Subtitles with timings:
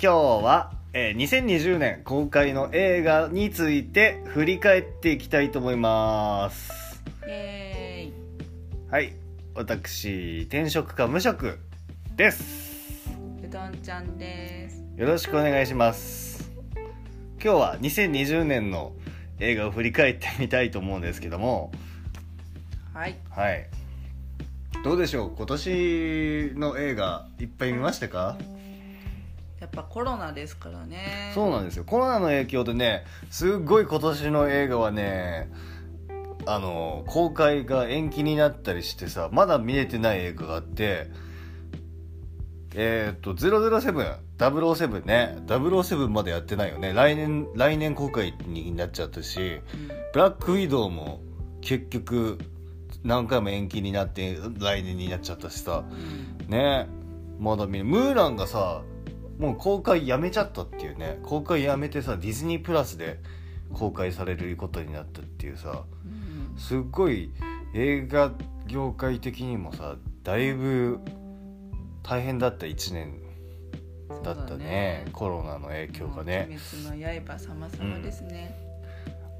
[0.00, 0.14] 今日
[0.44, 7.02] は、えー2020年公開の映画について振り返っていきたいと思います。
[8.90, 9.12] はい。
[9.54, 11.58] 私転職か無職
[12.16, 13.10] です。
[13.44, 16.48] うどんちゃんですよろしくお願いします。
[17.42, 18.92] 今日は2020年の
[19.40, 21.72] 映画を振り返ってみたいと思うんですけども。
[22.94, 23.16] はい。
[23.30, 23.66] はい。
[24.84, 25.32] どうでしょう？
[25.36, 28.38] 今年の映画いっぱい見ましたか？
[29.60, 31.32] やっぱコロナですからね。
[31.34, 31.84] そうなんですよ。
[31.84, 35.50] コロナの影響でねすっごい今年の映画はね
[36.46, 41.10] あの公開が延期になったりしてさまだ見れてない映画があって
[42.74, 45.36] えっ、と007 007ね。
[45.46, 46.92] 007までやってないよね。
[46.92, 49.88] 来年来年公開になっちゃったしうん。
[50.12, 51.20] ブラックウィドウも
[51.60, 52.38] 結局
[53.02, 55.84] 何回も延期になって来年になっちゃったしさ。
[55.90, 56.46] うん。
[56.48, 56.88] ね。
[57.38, 58.82] まだ見るムーランがさ
[59.38, 61.18] もう公開やめちゃったっていうね。
[61.22, 63.20] 公開やめてさディズニープラスで
[63.72, 66.58] 公開されることになったっていうさうん。
[66.58, 67.30] すっごい
[67.74, 68.32] 映画
[68.66, 71.00] 業界的にもさだいぶ
[72.02, 73.20] 大変だった1年
[74.22, 75.06] だったね。
[75.12, 78.54] コロナの影響がね、鬼滅の刃様々ですね、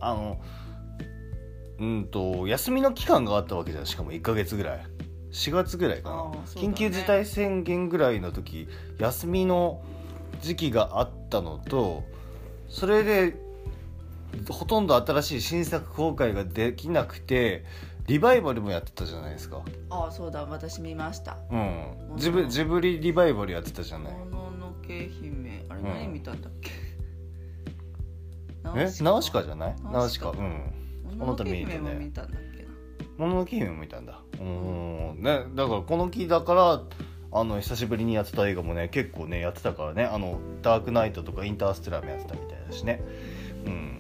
[0.00, 0.40] あの
[1.78, 3.86] うんと休みの期間があったわけじゃん。
[3.86, 4.86] しかも1ヶ月ぐらい
[5.32, 6.38] 4月ぐらいかな、ね。
[6.54, 9.82] 緊急事態宣言ぐらいの時休みの
[10.40, 12.04] 時期があったのと
[12.68, 13.36] それで
[14.48, 17.64] ほとんど新しい新作公開ができなくて
[18.06, 19.60] リバイバルもやってたじゃないですか。
[19.90, 21.36] ああそうだ私見ました。
[21.50, 21.92] うん。
[22.16, 24.14] ジブジブリリバイバルやってたじゃない？
[24.14, 25.66] もののけ姫。
[25.68, 25.88] あれうん。
[25.88, 26.70] 何見たんだっけ、
[28.64, 28.68] え？
[29.02, 29.42] ナウシカ？
[29.42, 29.76] じゃない？
[29.84, 30.30] ナナウシカ。
[30.30, 30.72] うん。
[31.18, 32.62] もののけ姫も見たんだっけ？
[32.62, 32.67] な
[33.18, 34.20] もののけ姫も見たんだ。
[34.40, 35.20] うん。
[35.20, 36.82] ねだからこの木だから
[37.32, 43.02] あの久しぶりにやってた映画もね結構ねやってたからねあの「ダークナイト」とか「インターステラー」もやってたみたいだしね。
[43.66, 43.98] うん。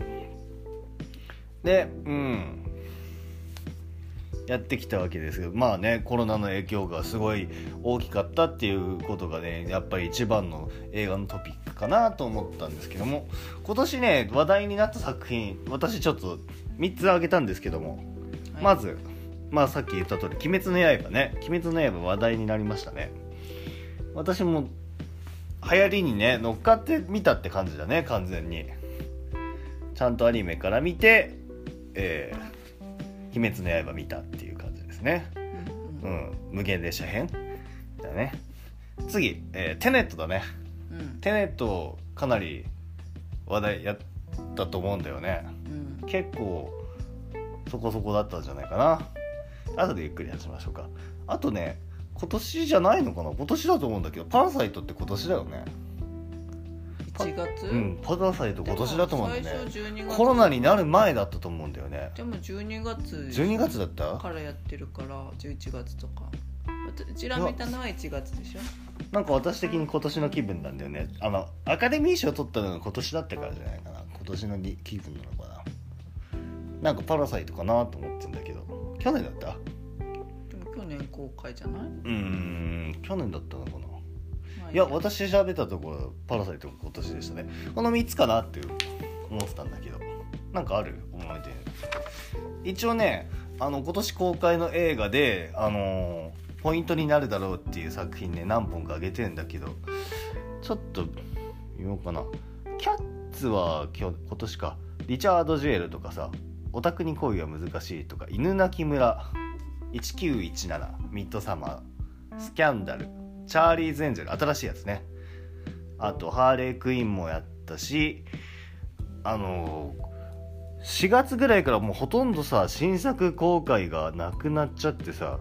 [1.64, 2.64] でうん。
[4.46, 7.48] やってきたわけですけどまあねコロナの影響がすごい
[7.82, 13.28] 大きかったっていうことがねやっぱり一番の映画のトピックかなと思ったんですけども
[13.62, 16.38] 今年ね話題になった作品私ちょっと
[16.78, 18.02] 3つ挙げたんですけども
[18.58, 18.64] はい。
[18.64, 18.98] まず、
[19.50, 23.10] まあさっき言った通り「鬼滅の刃ね」「鬼滅の刃」話題になりましたね。
[24.14, 24.68] 私も
[25.70, 28.66] 流行りにね乗っかってみたって感じだね完全に。
[29.94, 31.34] ちゃんとアニメから見て
[31.94, 35.26] 「えー鬼滅の刃」見たっていう感じですね。
[36.02, 37.28] うんうん無限列車編。
[38.02, 38.32] だね。
[39.08, 40.42] 次、えーテネットだね。
[40.92, 41.00] うん。
[41.00, 42.64] うんテネットかなり
[43.46, 43.98] 話題やっ
[44.54, 45.44] たと思うんだよね。
[46.00, 46.08] うん。
[46.08, 46.72] 結構
[47.70, 49.08] そこそこだったんじゃないかな
[49.78, 50.88] 後でゆっくり話しましょうか。
[51.26, 51.80] あとね
[52.14, 53.30] 今年じゃないのかな？
[53.30, 55.64] 今年だと思うんだけどパラサイトって今年だよね。
[57.14, 59.50] 1月、うんパラサイト今年だと思うんだよね。
[59.50, 60.16] でも最初12月。
[60.16, 62.10] コロナになる前だったと思うんだよね。
[62.14, 64.18] でも12月12月だった？
[64.18, 66.24] からやってるから11月とか。
[67.08, 68.60] うちら見たのは1月でしょ？
[69.12, 71.08] なんか私的に今年の気分なんだよね。
[71.20, 74.00] あのアカデミー賞取ったのが今年だったからじゃないかな。
[74.14, 75.64] 今年のに気分なのかな。
[76.82, 78.64] なんかパラサイトかなと思ってんだけど。
[79.00, 79.56] 去年だった？
[81.18, 81.82] 公開じゃない？
[81.82, 83.78] うーん去年だったのかな。
[83.78, 84.84] まあいや。
[84.86, 87.48] 私調べたところパラサイトが今年でしたね。
[87.74, 88.60] この3つかなって
[89.28, 89.98] 思ってたんだけど。
[90.52, 91.02] なんかある？
[91.12, 91.26] 思い
[92.64, 93.28] 出一応ね
[93.58, 99.74] あの今年公開の映画であのーポイントになるだろうっていう作品ね何本か挙げてんだけど。
[100.62, 101.04] ちょっと
[101.78, 102.22] 言おうかな。
[102.78, 104.76] キャッツは今日今年か。
[105.06, 106.30] リチャード・ジュエルとかさ
[106.74, 109.24] 「オタクに恋は難しい」とか「犬鳴村」
[109.92, 113.08] 1917ミッドサマースキャンダル
[113.46, 115.04] チャーリーズ・エンジェル新しいやつね。
[115.98, 118.24] あとハーレークイーンもやったし
[119.24, 119.94] あの
[120.84, 125.40] 4月ぐらいからもうほとんどさ新作公開がなくなっちゃってさ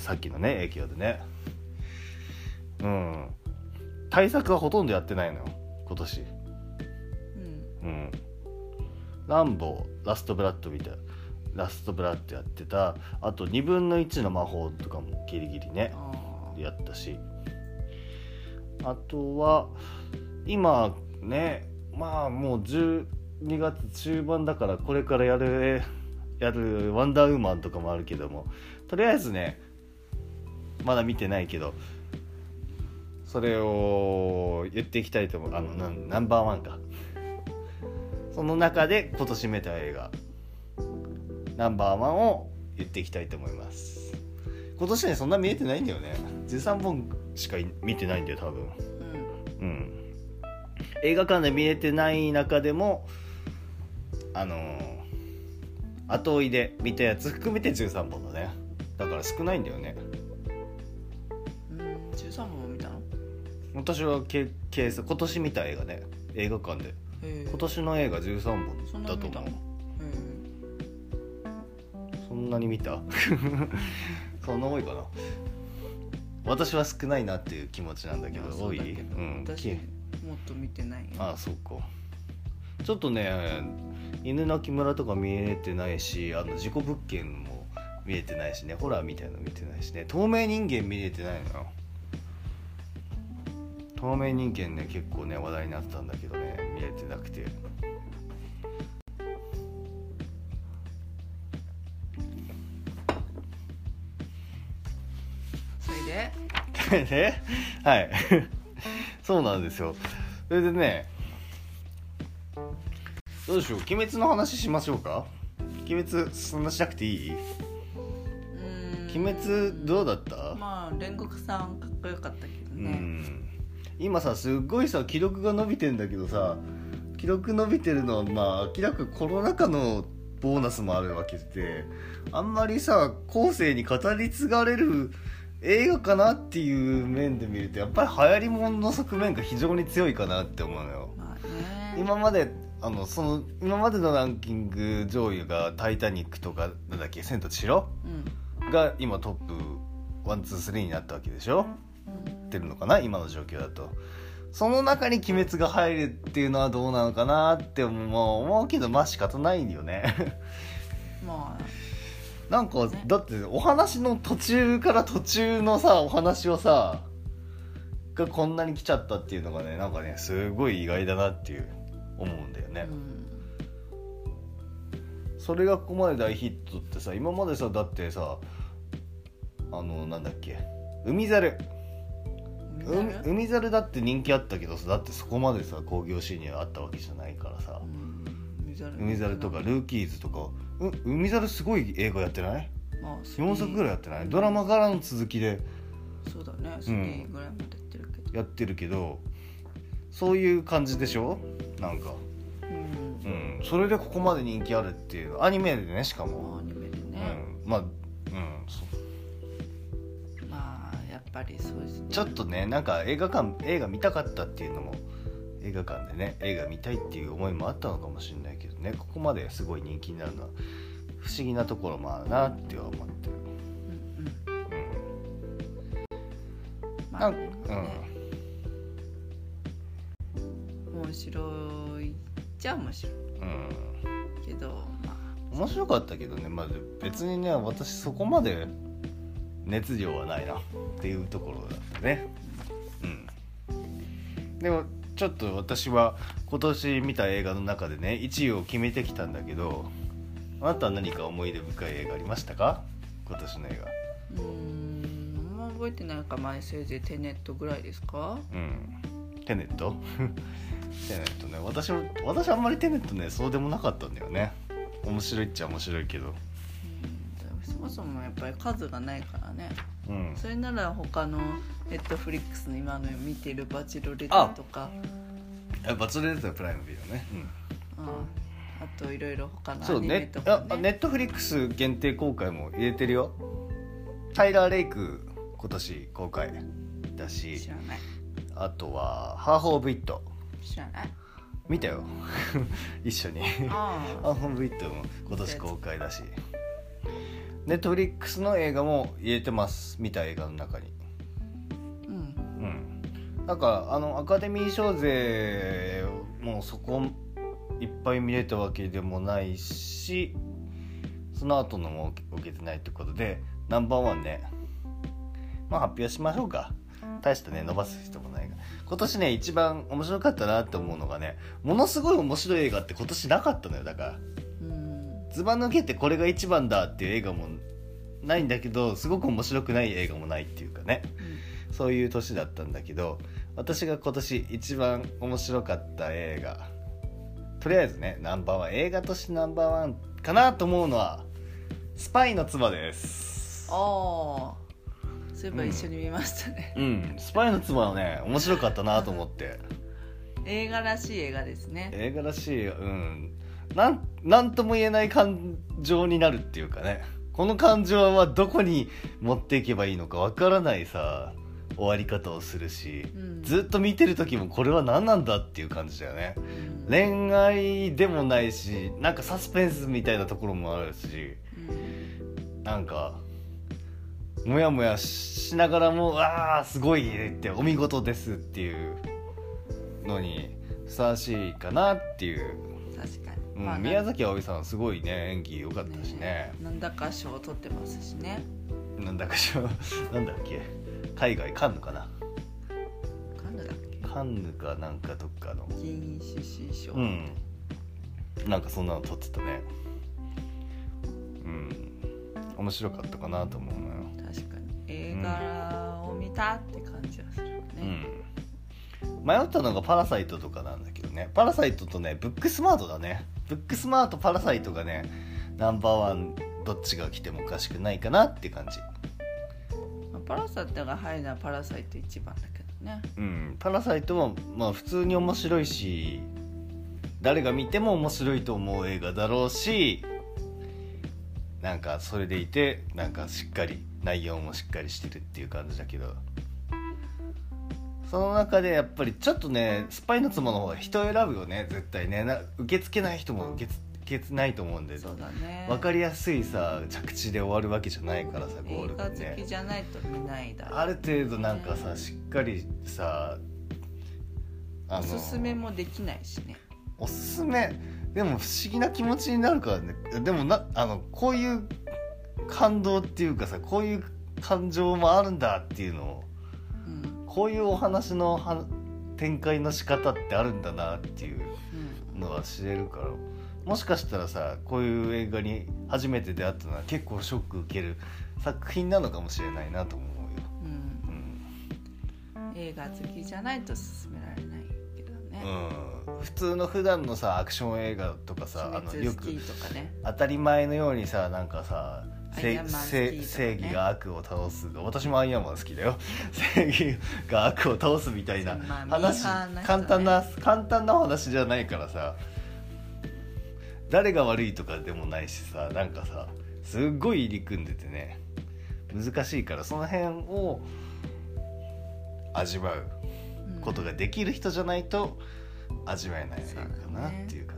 [0.00, 1.22] さっきのね影響でね。
[2.82, 3.34] うん。
[4.10, 5.44] 対策はほとんどやってないのよ
[5.86, 6.20] 今年。
[7.82, 7.88] うん。
[7.88, 8.10] うん。
[9.28, 10.92] ランボーラストブラッドみたい
[11.54, 15.92] ラストブラッドやってたあと2分の1の魔法とかもギリギリね
[16.56, 17.18] やったし。
[18.84, 19.68] あとは
[20.46, 23.06] 今ねまあもう12
[23.58, 25.82] 月中盤だからこれからやる
[26.38, 28.46] やる「ワンダーウーマン」とかもあるけども
[28.86, 29.60] とりあえずね
[30.84, 31.74] まだ見てないけど
[33.24, 35.54] それを言っていきたいと思う。
[35.54, 36.78] あのナンナンバーワンか。
[38.32, 40.12] その中で今年見た映画
[41.58, 44.14] ナンバーワンを言っていきたいと思います。
[44.78, 46.14] 今年ねそんな見えてないんだよね。
[46.46, 48.62] 13本しか見てないんだよ多分。
[49.60, 49.68] うん。
[49.68, 49.92] うん。
[51.02, 53.08] 映画館で見れてない中でも
[54.34, 54.98] あのー
[56.06, 58.50] 後追いで見たやつ含めて13本だね。
[58.96, 59.96] だから少ないんだよね。
[61.72, 62.10] うん。
[62.12, 63.00] 13本も見たの？
[63.74, 66.04] 私はけ今年見た映画ね。
[66.36, 66.94] 映画館で。
[67.50, 69.67] 今年の映画13そん本だと思う
[72.38, 73.00] んなに見た？
[74.44, 75.04] そんな多いかな。
[76.44, 79.16] 私は少ないなっていう気持ちなんだえけど多いうだけど。
[79.16, 79.68] うん私
[80.26, 81.74] もっと見てないよああそうか。
[82.84, 83.30] ちょっとね
[84.24, 87.66] 犬鳴村とか見えてないしあの事故物件も
[88.06, 88.74] 見えてないしね。
[88.74, 90.04] ホラーみたいの見てないしね。
[90.08, 91.66] 透明人間見れてないのよ。
[93.96, 96.56] 透明人間ね結構ね話題になってたんだけどね。
[96.74, 97.44] 見れてなくて
[106.08, 106.32] で？
[107.04, 107.42] ね
[107.84, 108.10] はい。
[109.22, 109.94] そうなんですよ。
[110.48, 111.06] それでね
[113.46, 113.78] どうでしょう？
[113.80, 115.26] 鬼滅の話しましょうか？
[115.90, 117.32] 鬼滅そんなしなくていい？
[117.32, 119.22] うん。
[119.24, 123.44] 鬼滅どうだった、まあ煉獄さんかっこよかったけどうねん。
[123.98, 126.56] 今さすっごいさ記録が伸びてんだけどさ
[127.16, 130.04] 記録伸びてるのはまあ明らかコロナ禍の
[130.40, 131.84] ボーナスもあるわけで
[132.30, 135.10] あんまりさ後世に語り継がれる
[135.60, 141.10] 映画かなっていう面で見るとやっぱり流行りものの側面が非常に強いかなって思うのよ。
[141.16, 141.96] まあね。
[141.98, 147.88] 今まであのその今までのランキング上位が「タイタニック」とかなんだっけ「千と千尋？
[148.62, 149.54] うん」が今トップ
[150.24, 151.66] 123になったわけでしょ？
[152.46, 153.00] ってるのかな？
[153.00, 153.90] 今の状況だと。
[154.52, 160.14] その中に「鬼滅」が入るっていうのはどうなのかなって思う思うけどまあ仕方ないよね。
[161.26, 161.62] まあ
[162.50, 167.02] なんかねだってお話の途中から途中のさお話をさ
[168.14, 171.68] がこんなに来ちゃったっていうのがねなんかねすごい意外だなっていう
[172.18, 173.26] 思うんだよね、うん。
[175.38, 178.38] それがここまで大ヒットってさ今までさだってさ
[179.70, 180.58] あのなんだっけ
[181.04, 181.58] 海猿。
[182.84, 187.80] 海海猿だって人気あったけどさだってそこまでさ興行収入あったわけじゃないからさ。
[187.82, 188.24] うん。
[188.98, 189.38] 海猿。
[189.38, 190.50] とかルーキーズとかう
[191.04, 192.70] 海猿すごい映画やってない？
[193.02, 194.28] まあ ?4 作ぐらいやってない？
[194.28, 195.58] ドラマからの続きで。
[196.32, 196.76] そうだね。
[196.80, 198.38] 3ぐらいまでやってるけど。
[198.38, 199.18] やってるけど
[200.10, 201.38] そういう感じでしょ？
[201.80, 202.12] なんか。
[202.62, 203.30] うん。
[203.58, 203.64] うん。
[203.64, 205.42] それでここまで人気あるっていう。
[205.42, 207.20] アニメでねしかも、アニメでね。
[207.64, 207.86] うん、まあうん
[208.68, 208.84] そ
[210.42, 210.46] う。
[210.46, 212.06] まあやっぱりそうですね。
[212.10, 214.94] ちょっとねなんか映画館映画見たかったっていうのも
[215.68, 220.48] 映画館でね映画見たいっていう思いもあったのかもしれないけどねここまですごい人気になるのは
[221.18, 223.48] 不思議なところもあるなっては思ってる、うん
[227.20, 227.50] うん。
[230.94, 232.14] うん、面白い
[232.58, 233.12] じゃ面白い。
[233.12, 233.68] うん。
[234.46, 234.68] けど
[235.04, 235.54] まあ。
[235.54, 236.66] 面白かったけどね、まあ、
[237.02, 238.68] 別にね私そこまで
[239.64, 240.60] 熱量はないなっ
[241.00, 242.26] ていうところだったね。
[243.02, 244.58] うん。
[244.60, 244.84] でも
[245.18, 246.16] ちょっと私は
[246.46, 249.90] 今年見た映画の中でね1位を決めてきたんだけど
[250.60, 252.82] あなたは何か思い出深い映画ありましたか？
[253.26, 253.70] 今年の映
[254.36, 258.38] うーんあんま覚えてないかまあせいぜいテネットぐらいですか？
[258.52, 259.42] 画うん。
[259.44, 259.94] テネット？
[261.08, 261.58] テネットね。
[261.58, 264.52] 私も私あんまりテネットねそうでもなかったんだよね。
[265.04, 266.26] 面白いっちゃ面白いけど。
[266.28, 266.34] うん
[267.64, 269.68] そもそもやっぱり数がないからね
[270.08, 270.34] うん。
[270.36, 271.38] それなら他の
[271.90, 274.90] ネットフリックスの今の見てる「バチロレッテ」とか。
[275.86, 277.26] あバツレートプライムビデオね。
[277.98, 278.04] うん。
[278.04, 278.10] あ
[278.80, 280.66] あといろいろ他のそうアニメねとかね。
[280.70, 283.32] あネットフリックス限定公開も入れてるよ。
[284.34, 286.52] タイラー・レイク今年公開
[287.16, 287.60] だし。
[287.60, 287.98] 知らない。
[288.54, 290.22] あとはハーフ・オブ・イット。
[290.62, 291.10] 知らない。
[291.68, 292.02] 見たよ。
[293.04, 293.42] 一緒に。
[293.68, 296.22] あハーフ・オブ・イットも今年公開だし
[297.68, 300.90] ネットフリックスの映画も入れてます見た映画の中に。
[302.08, 302.14] うん。
[302.14, 303.46] うん。
[303.46, 306.02] なんかあのアカデミー賞勢
[306.40, 307.02] もそこ
[307.78, 310.34] いっぱい見れたわけでもないし
[311.34, 314.40] その後のも受けてないってことでナンバーワンね。
[315.68, 316.72] まあ発表しましょうか。
[317.20, 318.56] 大してね伸ばす人もないが。
[318.86, 324.10] 今年ね一番面白かったなって思うのがねものすごい面白い映画って今年なかったのよだから。
[324.12, 324.47] うん
[325.30, 327.46] ずば抜けてこれが一番だっていう映画も
[328.22, 331.02] ないんだけどすごく面白くない映画もないっていうかね。
[331.70, 333.18] そういう年だったんだけど
[333.56, 336.68] 私が今年一番面白かった映画
[337.60, 341.24] とりあえずねナンバーワン映画としてナンバーワンかなと思うのは
[341.96, 343.68] 「スパイの妻」です。
[343.70, 344.68] ああ
[345.34, 347.14] そういえば一緒に見ましたね、うん。
[347.16, 349.58] スパイの妻はね面白かったなと思って。
[350.46, 351.90] 映画らしい映画ですね。
[351.92, 353.38] 映画らしいうん
[353.74, 357.02] なんなんとも言えない感情になるっていうかね。
[357.32, 358.88] この感情はどこに
[359.20, 361.32] 持っていけばいいのかわからないさ
[361.76, 363.42] 終わり方をするし、うん。
[363.44, 366.34] ずっと見てる時もこれは何なんだっていう感じだよね。
[366.36, 366.86] うん。
[366.88, 371.36] 恋愛でもないしなんかサスペンスみたいなところもあるし
[371.68, 372.64] うん。
[372.64, 373.14] なんか
[374.44, 378.96] モヤモヤしながらも「ああすごいね」って「お見事です」っていう
[380.04, 380.56] のに
[380.86, 382.54] ふさわしいかなっていう、
[383.58, 386.52] うんまあ宮崎あおいさんすごいね演技良かったしね。
[386.62, 388.42] なんだか賞を取ってますしね。
[388.98, 389.62] なんだかしら
[390.12, 390.60] なんだっけ？
[391.16, 392.08] 海外カンヌかな？
[393.36, 393.96] カンヌだっけ？
[394.08, 395.66] カンヌかなんかどっかの。
[395.82, 397.30] 銀獅子賞、うん。
[398.46, 399.60] なんかそんなの撮ってたね。
[401.44, 401.70] うん。
[402.56, 403.94] 面白かったかなと思うのよ。
[404.32, 404.68] 確かに。
[404.86, 406.97] 映画を見たって感
[409.28, 413.26] 迷ったのが「パラサイト」とかなんだけどね「パラサイト」とね「ブックスマート」だね。
[413.46, 415.04] ブックスマート「パラサイト」がね
[415.58, 418.78] ナンバーワンどっちが来てもおかしくないかなって感じ。
[420.12, 423.02] まあパラサイトが入るのはパラサイト一番だけどね。
[423.18, 426.22] うん「パラサイト」もまあ普通に面白いし
[427.20, 430.02] 誰が見ても面白いと思う映画だろうし
[431.60, 436.14] なんかそれでいてなんかしっかり内容もしっかりしてるっていう感じだけど
[438.10, 442.24] その中でやっぱりちょっとねスパイの妻の方が人選ぶよね絶対ね。
[442.24, 444.96] な受け付けない人も受け付けないと思うんで。
[444.98, 445.66] そうだね。
[445.68, 449.36] 分かりやすいさ着地で終わるわけじゃないからさゴールがね。
[450.70, 453.36] ある程度なんかさしっかりさ
[454.88, 456.56] あおすすめもできないしね。
[456.96, 457.78] おすすめ？
[458.14, 459.94] でも不思議な気持ちになるからね。
[460.22, 461.68] でもなあのこういう
[462.48, 464.04] 感動っていうかさこういう
[464.40, 466.27] 感情もあるんだっていうのをうん
[467.28, 468.64] こういうお話のは
[469.16, 471.40] 展開の仕方ってあるんだなっていう
[472.14, 473.06] うんのは知れるから。
[473.68, 477.96] もしかしたらさこういう映画に初めて出会ったのは結構ショック受ける
[478.42, 480.14] 作品なのかもしれないなと思うよ。
[480.64, 480.68] う
[482.40, 482.50] ん。
[482.50, 482.56] うん。
[482.56, 484.62] 映画好きじゃないと勧められない
[484.96, 485.42] けどね、
[486.08, 489.26] うん、普通の普段のさアクション映画とかさあ鬼のよく
[489.74, 489.92] ね。
[490.02, 492.04] 当たり前のようにさなんかさ
[492.38, 495.96] 正義が悪を倒す私もアイアンマン好きだよ。
[496.54, 499.62] 正義が悪を倒すみたいなまあ話、ミーハーな人ね。
[499.66, 502.16] 簡単な簡単なお話じゃないからさ。
[503.90, 506.28] 誰が悪いとかでもないしさなんかさ
[506.62, 508.20] すっごい入り組んでてね。
[508.94, 510.60] 難しいからその辺を
[512.34, 512.84] 味わう
[513.54, 515.18] うんことができる人じゃないと
[515.84, 516.60] 味わえないか
[516.92, 517.52] なっていう感じ。
[517.52, 517.57] は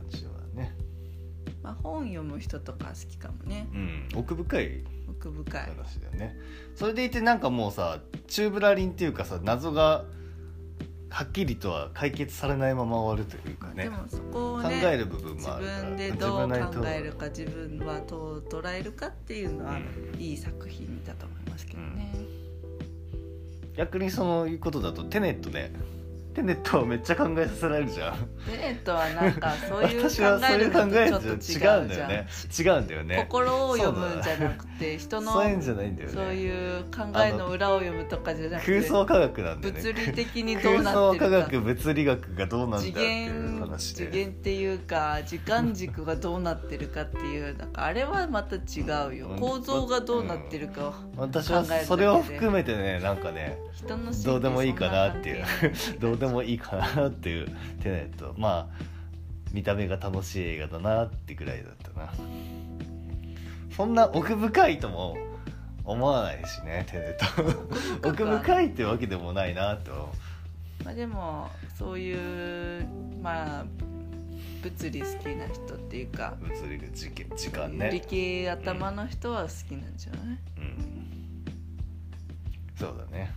[1.71, 3.67] あ、本読む人とか好きかもね。
[3.73, 4.09] うん。
[4.15, 5.61] 奥深い奥深い。
[5.61, 6.35] 話だよね。
[6.75, 10.05] それでいてなんかもうさチューブラリンっていうかさ謎が
[11.09, 13.83] はっきりとは解決されないまま終わるというかね。
[13.83, 22.13] でもそこを考ねえる部分自もあるから分でどう考えるか自分はどう捉えるかっていうのは、ういい作品だと思いますけどね、
[23.75, 25.73] 逆にそのいうことだとテネットね
[26.33, 28.15] テネットはめっちゃ考えさせられるじゃん。
[28.49, 32.27] テネットはなんかそういう考私はそうえるのとえるちょっと違うんだよね。
[32.57, 33.27] 違うんだよね。
[33.29, 36.15] 心を読むんじゃなくて人のそういうんじゃないんだよね。
[36.15, 39.81] そういう考えの裏を読むとかじゃなくて空想科学なんだよね。
[39.81, 41.19] 物理的にどう空なってるか。
[41.19, 44.05] 想科学物理学がどうなんだって次いう元話で。
[44.05, 49.27] 次元っていうか時間軸がどうなってるかっていうなんかあれはまた違うよ。
[49.27, 49.39] うん。
[49.39, 55.45] 構造がどうなってるかを私はそれを含めてねなんかね人のどうでもいいかなっていう。
[55.99, 57.47] どうでもいいいかなっていう
[57.81, 58.83] テネットまあ
[59.51, 62.13] 見た目が楽しい映画だなってぐらいだったな。
[63.75, 65.17] そんな奥深いとも
[65.83, 70.09] 思わないしねテネット奥深いってわけでもないなと。
[70.85, 72.13] まあでもそうい
[72.79, 72.85] う
[73.21, 73.65] まあ
[74.61, 80.21] 物理好きな人っていうか物理が時間時間理ね系頭の人は好きなんじゃない、
[80.57, 81.45] うん。
[82.77, 83.33] そうだね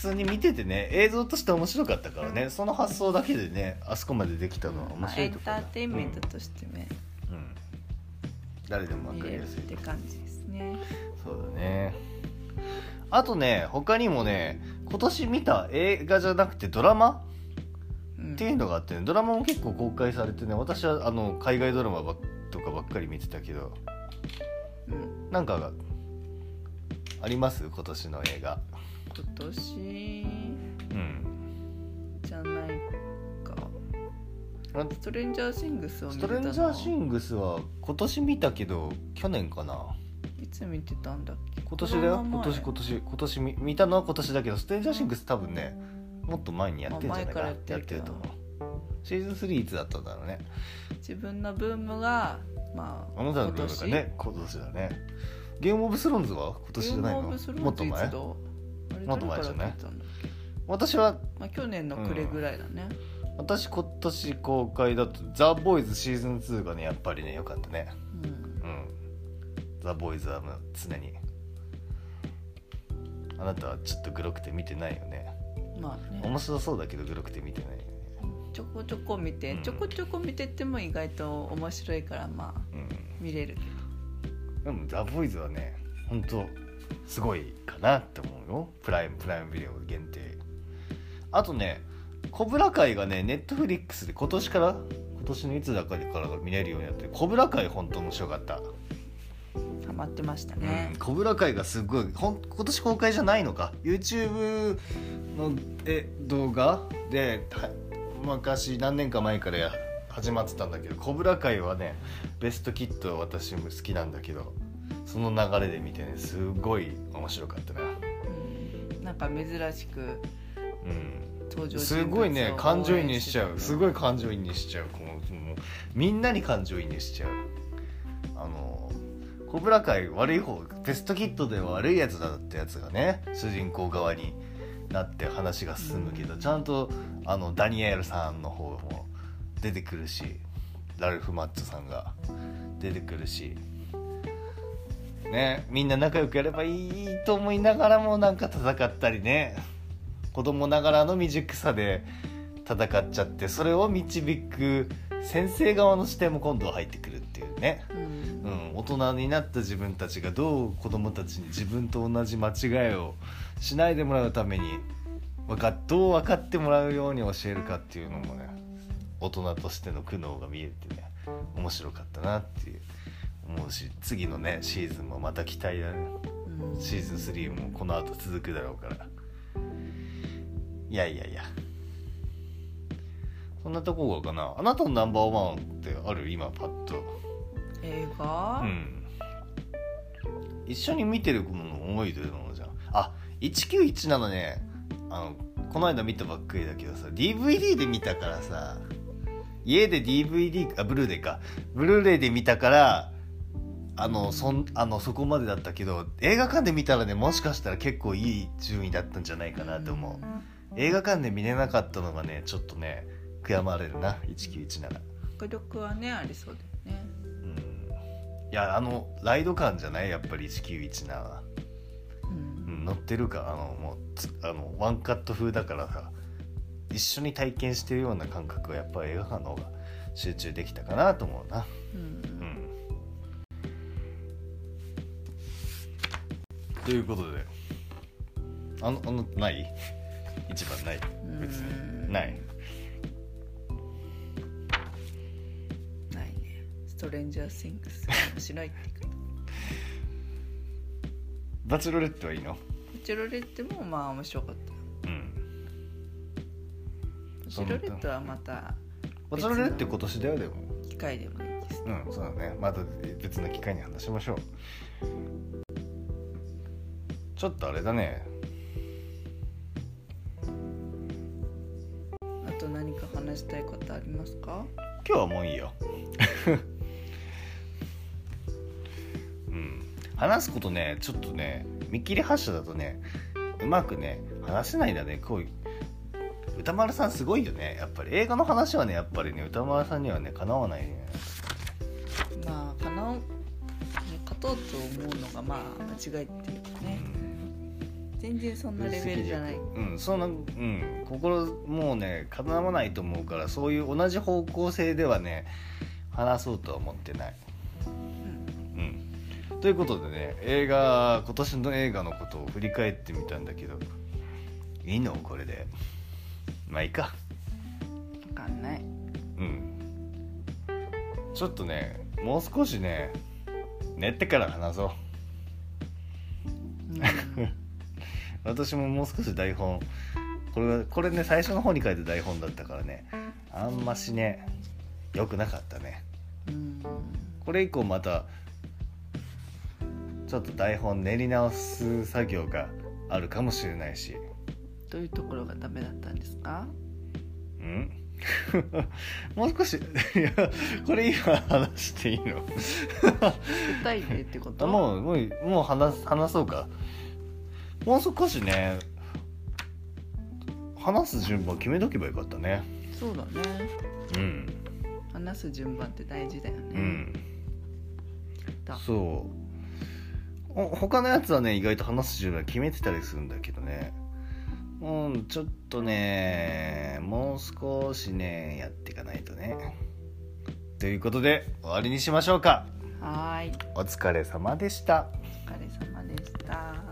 [0.00, 5.60] 普通に見ててね映像として面白かったからねその発想だけでねあそこまでできたのは面まあ、エン白いところだ。
[5.60, 6.88] ターテインメントとしてね、
[7.28, 7.46] うん、うん
[8.68, 10.76] 誰でも分かりやすいて感じですね。
[11.24, 11.94] そうだね。
[13.10, 17.20] あとね他にもね今年見た映画じゃなくてドラマ？
[18.18, 18.34] うん。
[18.34, 22.16] っていうのがあってねドラマも結構公開されてね私はあの海外ドラマばっ
[22.52, 23.74] とかばっかり見てたけど
[24.86, 25.32] うん。
[25.32, 25.72] なんかが
[27.20, 27.64] あります？
[27.64, 28.60] 今年の映画
[29.20, 30.26] 今年
[30.90, 32.68] うんじゃない
[33.44, 33.54] か。
[34.74, 36.28] あストレンジャーシングスを見たな。
[36.28, 39.86] トレンジャーシングスは今年見たけど去年かな
[40.40, 41.62] いつ見てたんだっけ？
[41.62, 42.24] 今年だよ。
[42.24, 42.96] 今年今年。
[42.96, 45.76] 今年見見たのは今年だけどストレンジャーシングス多分ね
[46.22, 47.40] もっと前にやってんじゃないかな。
[47.42, 48.24] まあ前からやってると思う
[49.02, 50.38] シーズン3いつだったんだろうね。
[50.98, 52.38] 自分のブームが
[52.76, 54.58] まああなたのブームがね今年。
[54.58, 54.90] だね。
[55.60, 57.22] ゲームオブスローンズは今年じゃないの？
[57.22, 58.10] もっと前？
[59.08, 59.74] もっと前ですよね。
[60.66, 62.88] 私はまあ去年の暮れぐらいだね、
[63.38, 67.88] 私今年公開だと「ザ・ボーイズシーズン2がねやっぱりね良かったね。
[68.22, 68.68] うん。
[68.68, 68.86] うん。
[69.80, 71.14] ザ・ボーイズはもう常に。
[73.38, 75.32] あなたはちょっとグロくて見てないよね。
[75.80, 76.20] まあね。
[76.22, 77.84] 面白そうだけどグロくて見てないよね。
[78.52, 79.62] ちょこちょこ見て、うん。
[79.62, 82.88] ちょこちょこ見てっても意外と面白いからまあうん。
[83.24, 83.54] 見れる。
[83.54, 85.76] けでもザ・ボーイズはね
[86.08, 86.44] 本当
[87.06, 88.68] すごいかなって思うよ。
[88.82, 90.36] プライムプライムビデオ限定。
[91.30, 91.80] あとね
[92.30, 94.76] コブラ会がねネットフリックスで今年から
[95.16, 98.74] 今年のいつだかから見れるようになってコブラ会本当面白かった、ど
[99.86, 103.72] ハマってましたうねん、、コブラ会がすごいほん今年公開じゃないのか。
[103.82, 104.78] YouTube
[105.36, 105.52] の
[105.84, 107.70] え動画では
[108.22, 109.70] 昔何年か前からや
[110.08, 111.94] 始まってたんだけどコブラ会はね
[112.40, 114.52] ベストキット私も好きなんだけど
[115.08, 117.80] その流れで見てねすごい面白かったな。
[117.80, 120.02] うん、なんか珍しくう
[120.90, 121.24] ん。
[121.50, 123.58] 登場すごいね感情移入しちゃう。
[123.58, 124.84] すごい感情移入しちゃう。
[124.92, 125.56] このもう
[125.94, 127.30] みんなに感情移入しちゃう。
[128.36, 128.92] あの
[129.50, 134.34] コブラ会悪い方ベストキットでは悪いやつだってやつがね主人公側に
[134.90, 136.40] なって話が進むけど、うん。
[136.40, 136.90] ちゃんと
[137.24, 139.06] あのダニエルさんの方も
[139.62, 140.36] 出てくるし
[140.98, 142.12] ラルフ・マッチョさんが
[142.78, 143.56] 出てくるし
[145.30, 145.66] ね。
[145.70, 149.56] みんな仲良くやればいいと思いながらもなんか戦ったりね。
[150.32, 152.04] 子供ながらの未熟さで
[152.64, 154.88] 戦っちゃってそれを導く
[155.22, 158.18] 先生側の視点も今度は入ってくるっていうね、うん。
[158.44, 163.14] うん、大人になった自分たちがどう子供たちに自分と同じ間違いを
[163.60, 164.78] しないでもらうために
[165.46, 168.48] わかどう分かってもらうように教えるかっていうのもね
[169.20, 171.10] 大人としての苦悩が見えてね
[171.56, 172.80] 面白かったなっていう
[173.48, 175.98] 思うし次のねシーズンもまた期待だね。
[176.74, 176.80] うん。
[176.80, 179.06] シーズン3もこの後続くだろうから。
[180.90, 181.42] いやいやいや。
[183.62, 184.54] そんなとこかな。
[184.56, 186.30] あなたのナンバーワンってある？
[186.30, 187.02] 今パッと。
[187.82, 189.04] 映画、うん。
[190.66, 192.70] 一緒に見てるもの思い出るものじゃん。
[192.92, 194.62] あ1917ね。
[195.10, 195.36] あの
[195.72, 198.78] この間見たばっかりだけどさ DVD で見たからさ
[199.64, 201.40] 家で DVD あブルーレイか。
[201.74, 203.12] ブルーレイで見たから
[204.00, 213.06] あのそんあのそこまでだったけど映画館で見たらねもしかしたら結構いい順位だったんじゃないかなと思う、映画館で見れなかったのがねちょっとね
[213.42, 215.00] 悔やまれるな1917
[215.36, 217.04] 迫力はねありそうだよね。
[217.42, 218.52] うん。
[218.52, 220.10] いやあのライド感じゃない？
[220.10, 221.42] やっぱり1917は、
[222.24, 222.72] うん。
[222.72, 223.48] うん、乗ってるか？
[223.48, 226.10] あのもうつあのワンカット風だからさ。
[226.90, 229.64] 一緒に体験してるような感覚はやっぱり映画館の方が
[230.14, 231.66] 集中できたかなと思うな。
[231.94, 232.00] うん。
[232.00, 232.67] うん
[236.88, 237.44] ということで。
[238.80, 239.66] あのあのない？
[240.48, 241.00] 一番ない。
[241.38, 242.10] 別に。
[242.10, 242.40] ない。
[246.14, 246.64] ないね。
[246.86, 249.12] ストレンジャー・シングス面白いって言う
[251.68, 252.52] バチェロレットはいいの？
[252.54, 252.58] バ
[253.04, 254.72] チェロレッテもまあ面白かった。
[254.72, 255.66] ようん。
[257.44, 258.74] バチェロレットはまた
[259.28, 260.54] バチェロレット今年だよでも。
[260.88, 261.82] 機会でもいいです。
[261.84, 262.56] うんそうだね。
[262.58, 262.82] また
[263.22, 264.36] 別の機会に話しましょ
[265.02, 265.37] う
[267.38, 268.26] ちょっとあれだね。
[272.48, 274.64] あと何か話したいことありますか？
[275.06, 275.72] 今日はもういいよ。
[279.48, 279.80] うん。
[280.16, 283.00] 話すことねちょっとね見切り発車だとね
[283.62, 285.46] うまくね話せないんだねこう
[286.58, 288.16] 歌丸さんすごいよねやっぱり。
[288.16, 291.06] 映画の話はねやっぱりね歌丸さんにはねかなわないね。
[292.44, 293.14] まあかな
[294.24, 296.57] 勝とうと思うのがまあ間違いって
[298.18, 299.54] 全然そんなレベルじゃない。
[299.54, 305.46] うんそんなうん心もうねかなわないと思うからそういう同じ方向性ではね
[306.10, 307.34] 話そうとは思ってない。
[307.86, 307.90] う
[309.56, 309.60] ん。
[309.60, 313.78] ということでね映画今年の映画のことを振り返ってみたんだけど
[314.84, 315.14] いいの？
[315.16, 315.66] これで。
[316.68, 317.14] まあいいか。
[318.28, 318.80] 分かんない。
[318.80, 318.84] う
[319.42, 319.74] ん。
[321.34, 323.12] ちょっとねもう少しね
[323.96, 324.90] 寝ってから話そう
[328.48, 329.80] 私ももう少し台本
[330.54, 333.04] これはこれね最初の方に書いた台本だったからね
[333.52, 334.46] あんましね
[335.14, 336.02] 良くなかったね。
[336.48, 336.82] うん。
[337.44, 338.24] これ以降また
[340.28, 342.68] ちょっと台本練り直す作業が
[343.08, 344.16] あるかもしれないし。
[344.90, 346.66] どういうところがダメだったんですか？
[347.60, 347.90] うん？
[349.36, 350.32] もう少しいや
[350.86, 352.42] これ今話していいの？
[352.44, 354.64] 具体例ってこと？
[354.66, 356.68] あもうもうもう話す話そうか
[357.84, 358.78] もう少しね
[360.78, 362.62] 話す順番決めとけばよかったね。
[362.98, 363.30] そうだね。
[364.16, 364.54] うん
[365.12, 367.12] 話す順番って大事だよね、うん。
[368.64, 368.76] だ。
[368.78, 369.26] そ
[370.54, 370.60] う。
[370.60, 373.92] お他のやつはね意外と話す順番決めてたりするんだけどね。
[374.80, 379.56] うんちょっとねもう少しねやっていかないとね。
[380.78, 382.66] ということで終わりにしましょうか。
[383.00, 383.52] はーい。
[383.74, 385.08] お疲れ様でした。
[385.46, 386.87] お疲れ様でした